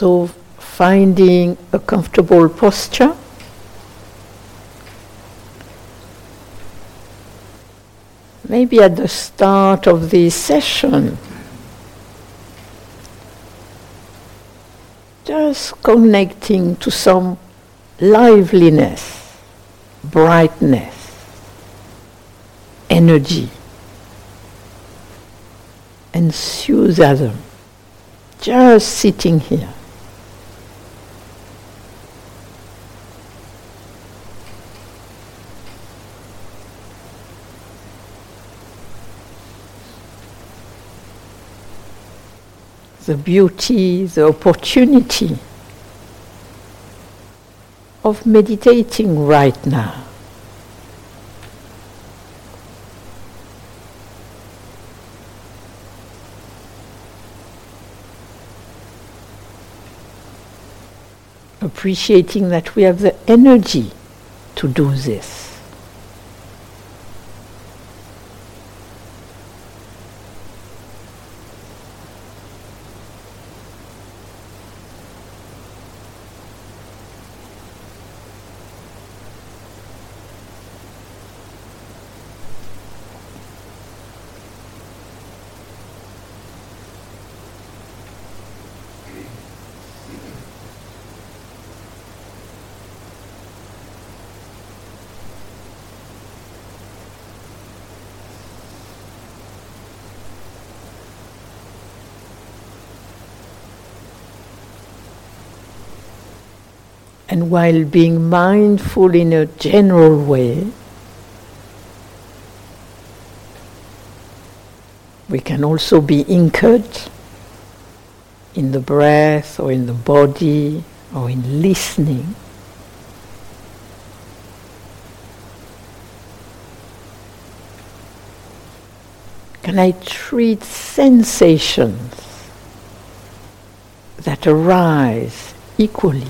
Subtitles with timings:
[0.00, 3.14] So, finding a comfortable posture.
[8.48, 11.18] Maybe at the start of the session,
[15.26, 17.36] just connecting to some
[18.00, 19.36] liveliness,
[20.02, 20.96] brightness,
[22.88, 23.50] energy,
[26.14, 27.36] enthusiasm,
[28.40, 29.74] just sitting here.
[43.10, 45.36] The beauty, the opportunity
[48.04, 50.04] of meditating right now.
[61.60, 63.90] Appreciating that we have the energy
[64.54, 65.39] to do this.
[107.30, 110.66] And while being mindful in a general way,
[115.28, 116.88] we can also be anchored
[118.56, 120.82] in the breath or in the body
[121.14, 122.34] or in listening.
[129.62, 132.50] Can I treat sensations
[134.16, 136.26] that arise equally?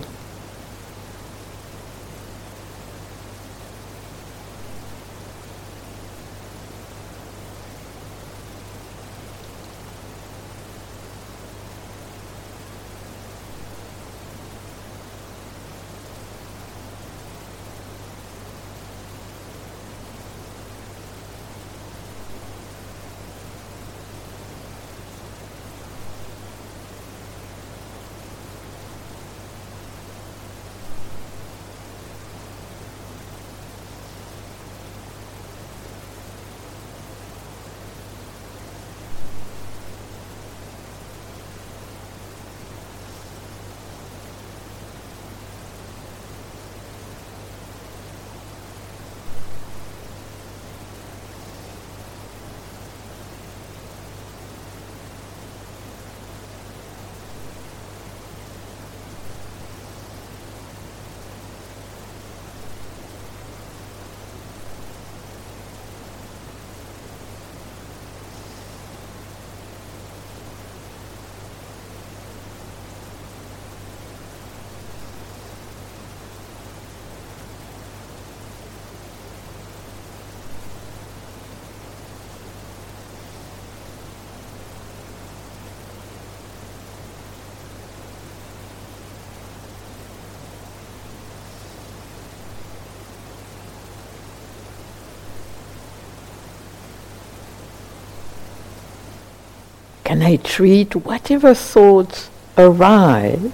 [100.11, 103.53] Can I treat whatever thoughts arise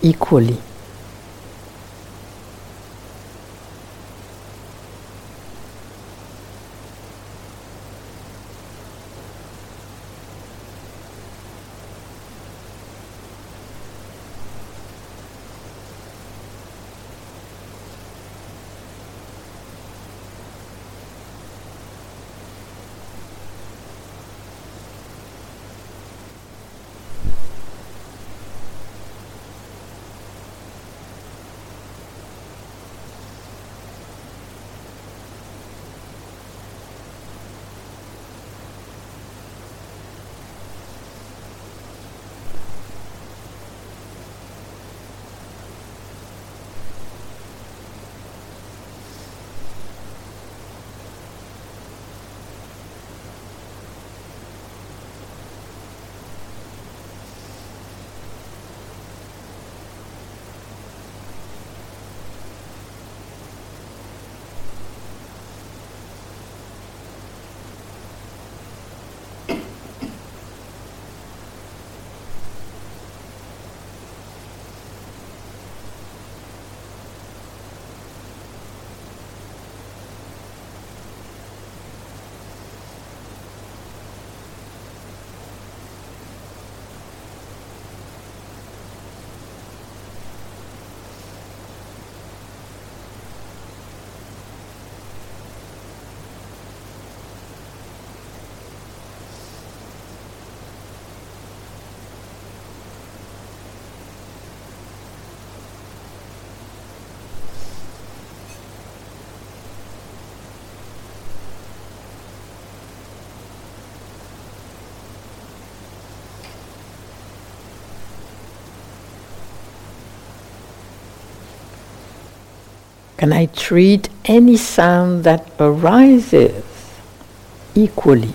[0.00, 0.58] equally?
[123.18, 126.64] Can I treat any sound that arises
[127.74, 128.32] equally?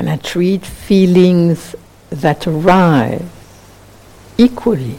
[0.00, 1.76] Can I treat feelings
[2.08, 3.20] that arise
[4.38, 4.98] equally?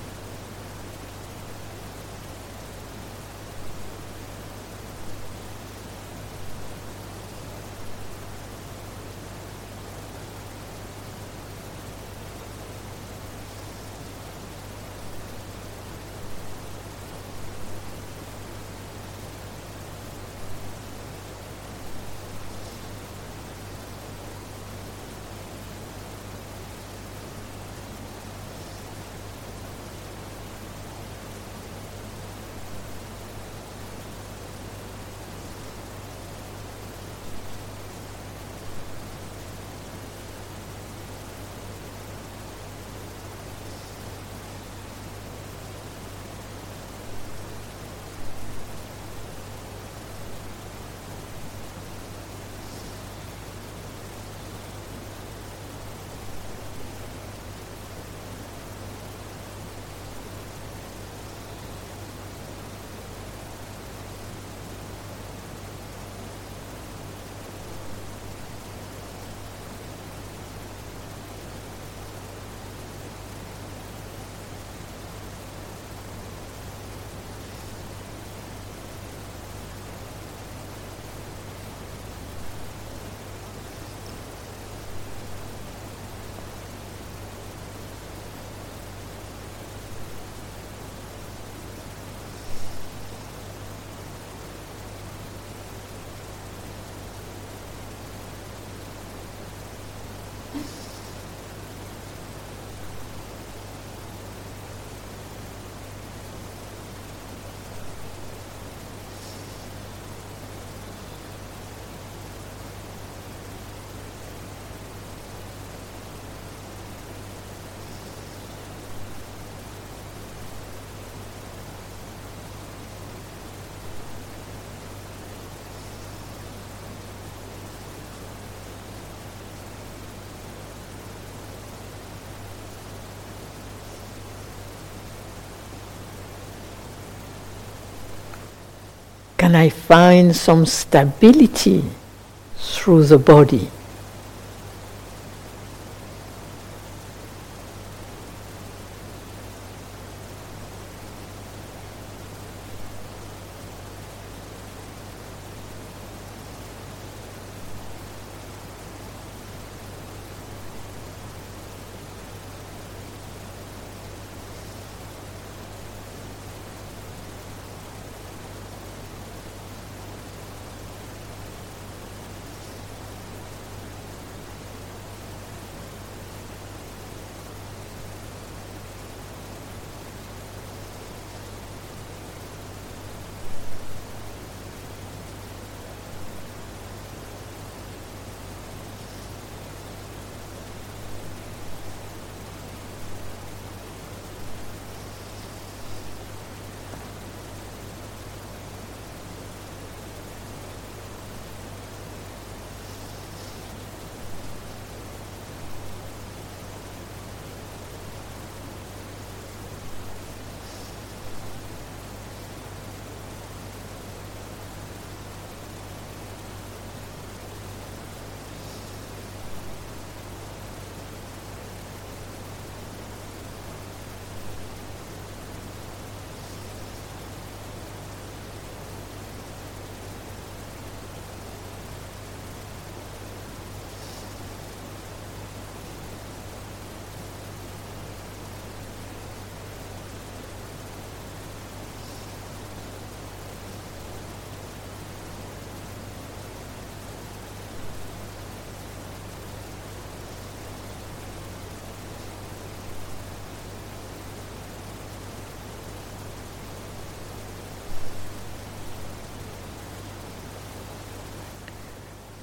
[139.42, 141.84] Can I find some stability
[142.58, 143.72] through the body?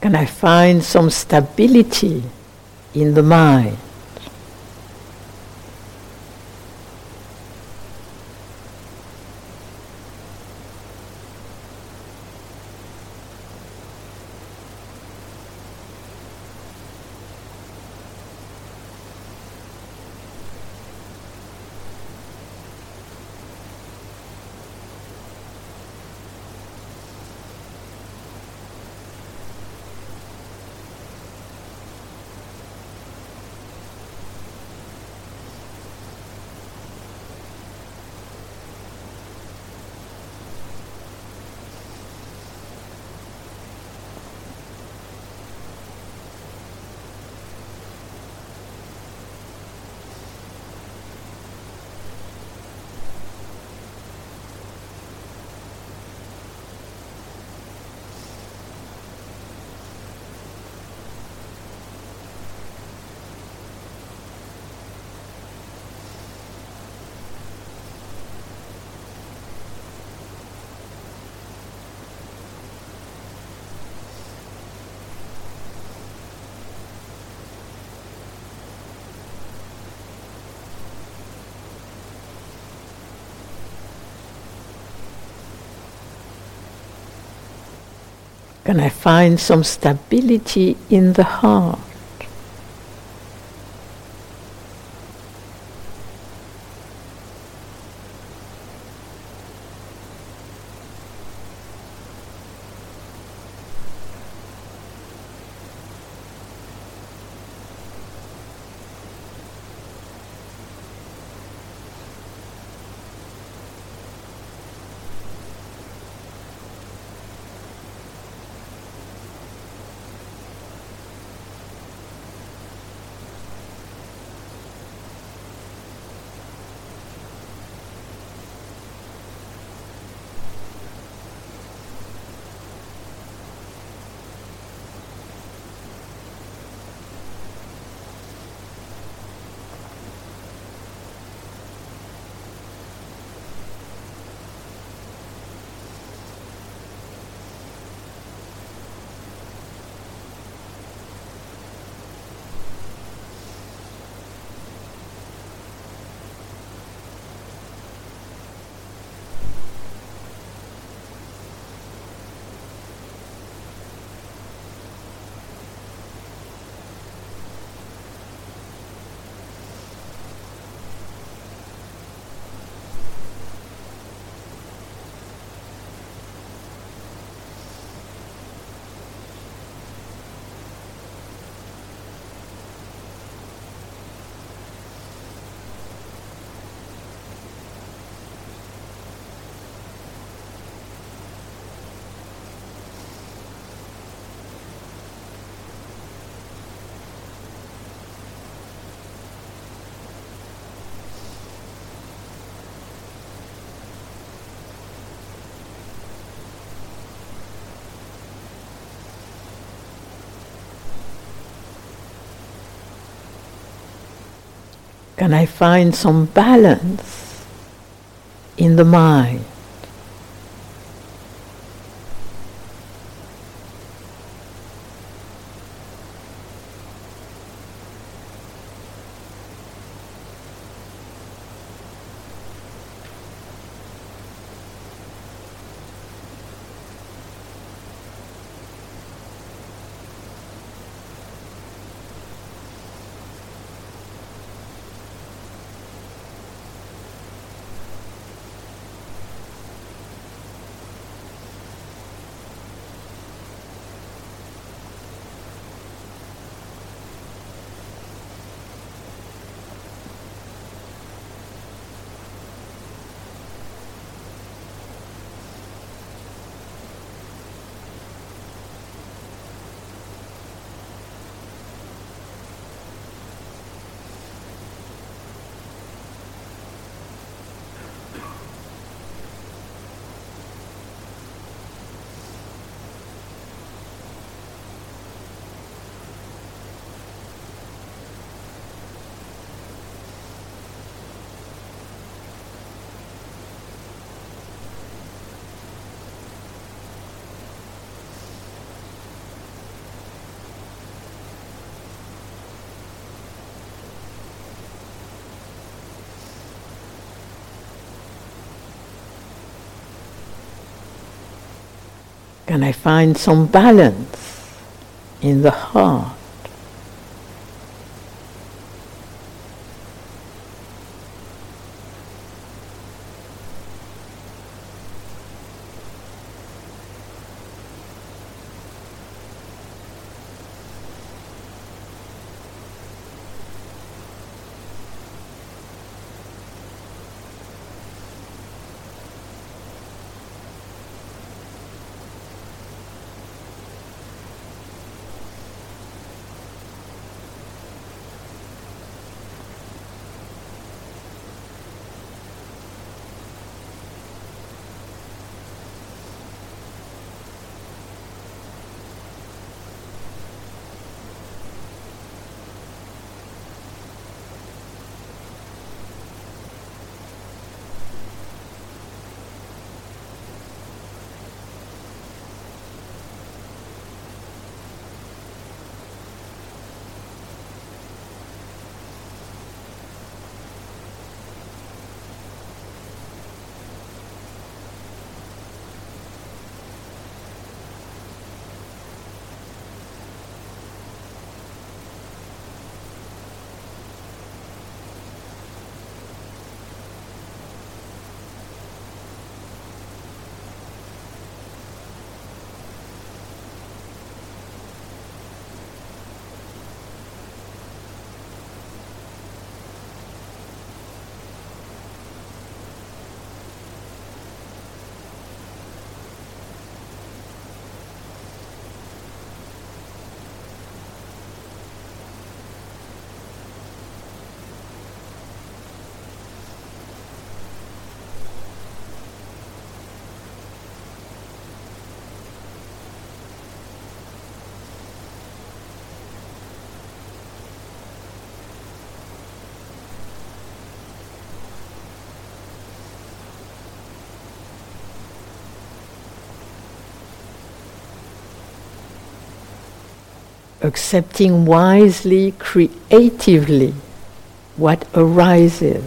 [0.08, 2.22] Can I find some stability
[2.94, 3.76] in the mind?
[88.68, 91.87] Can I find some stability in the heart?
[215.28, 217.44] Can I find some balance
[218.56, 219.44] in the mind?
[312.48, 314.56] Can I find some balance
[315.20, 316.17] in the heart?
[450.62, 453.74] Accepting wisely, creatively
[454.56, 455.84] what arises.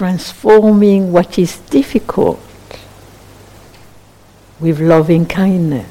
[0.00, 2.40] Transforming what is difficult
[4.58, 5.89] with loving kindness.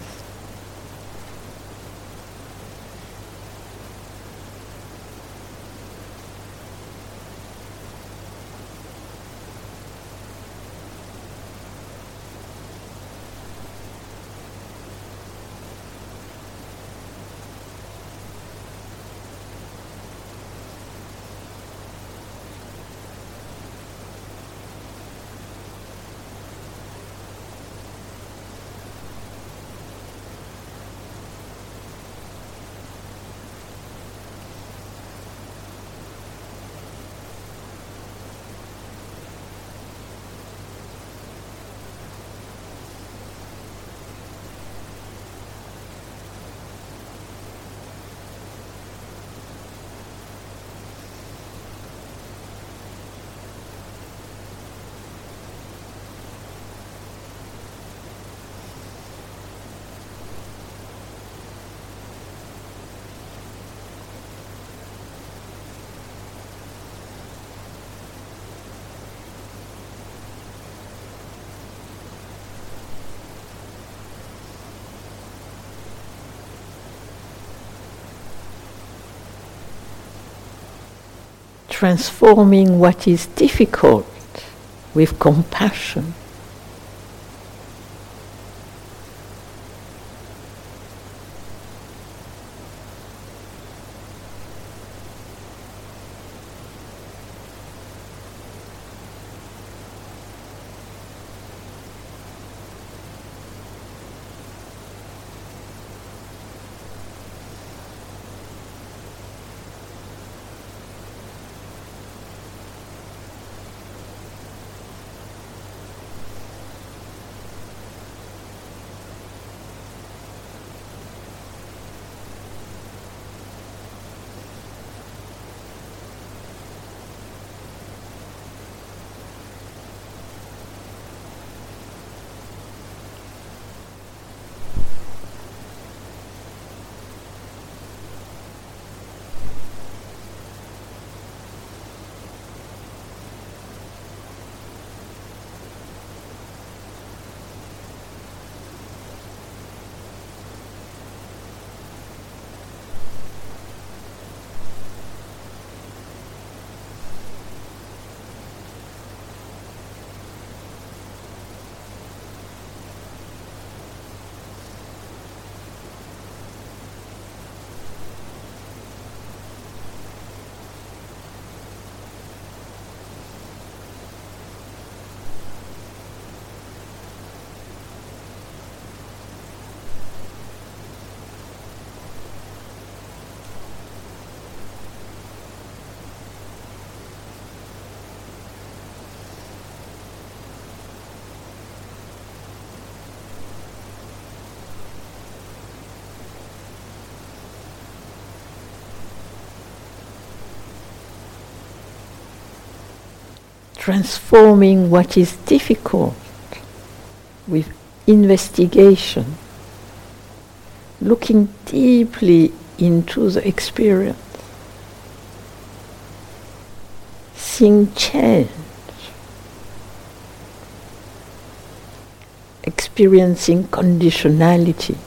[81.80, 84.06] Transforming what is difficult
[84.94, 86.14] with compassion.
[203.90, 206.14] Transforming what is difficult
[207.48, 207.68] with
[208.06, 209.36] investigation,
[211.02, 214.20] looking deeply into the experience,
[217.34, 218.52] seeing change,
[222.62, 224.98] experiencing conditionality.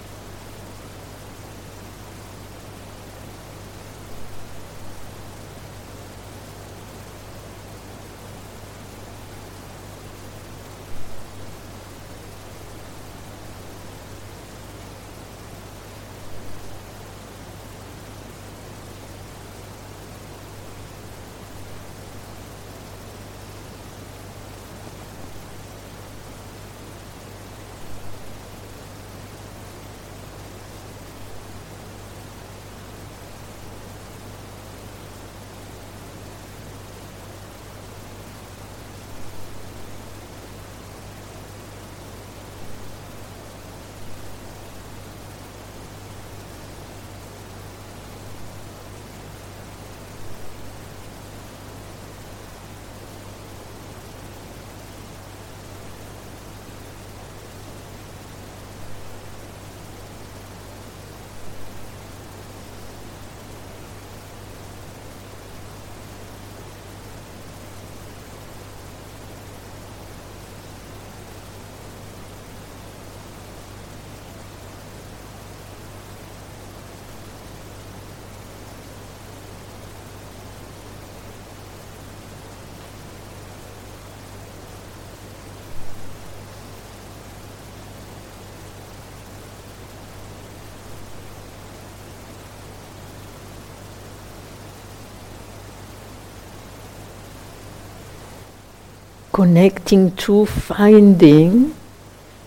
[99.33, 101.75] Connecting to finding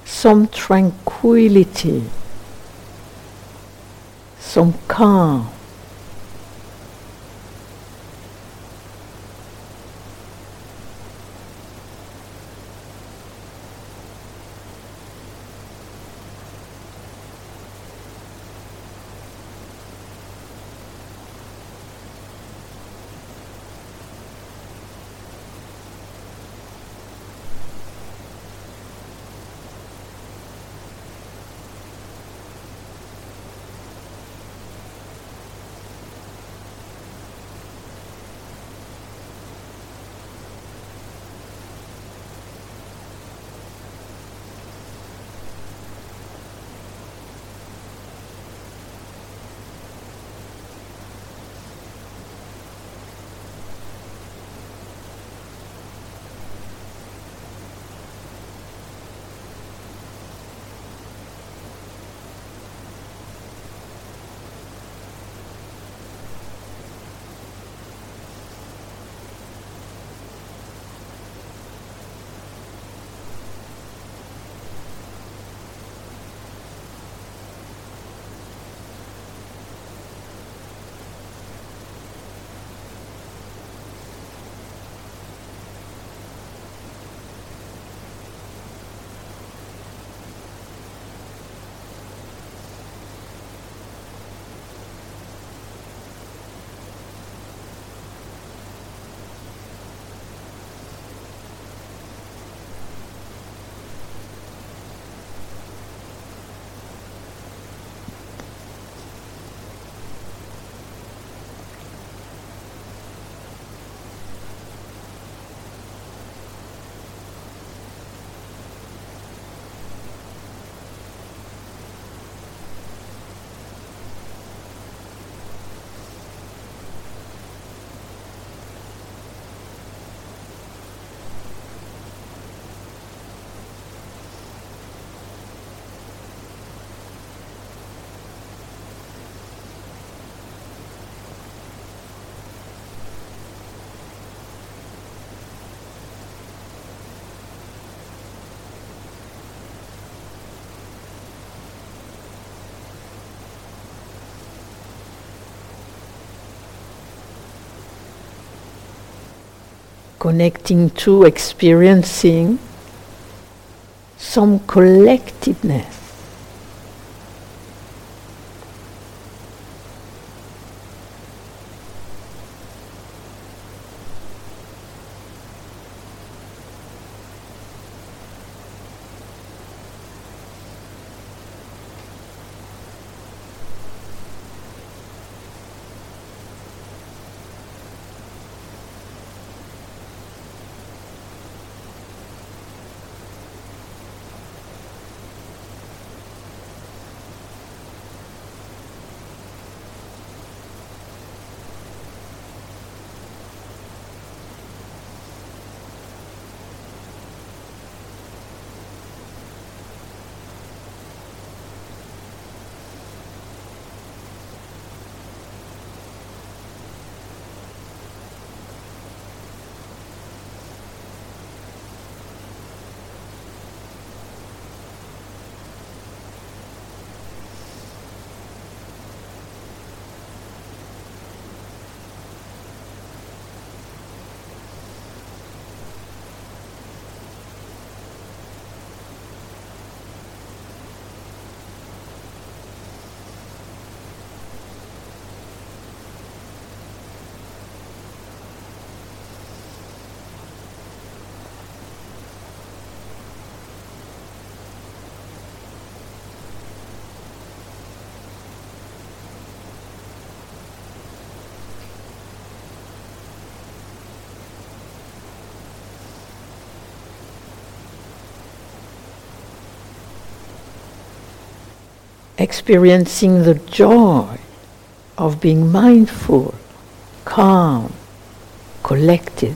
[0.06, 2.04] some tranquility,
[4.40, 5.55] some calm.
[160.26, 162.58] Connecting to experiencing
[164.18, 166.05] some collectedness.
[272.46, 274.38] Experiencing the joy
[275.18, 276.54] of being mindful,
[277.26, 277.92] calm,
[278.84, 279.56] collected.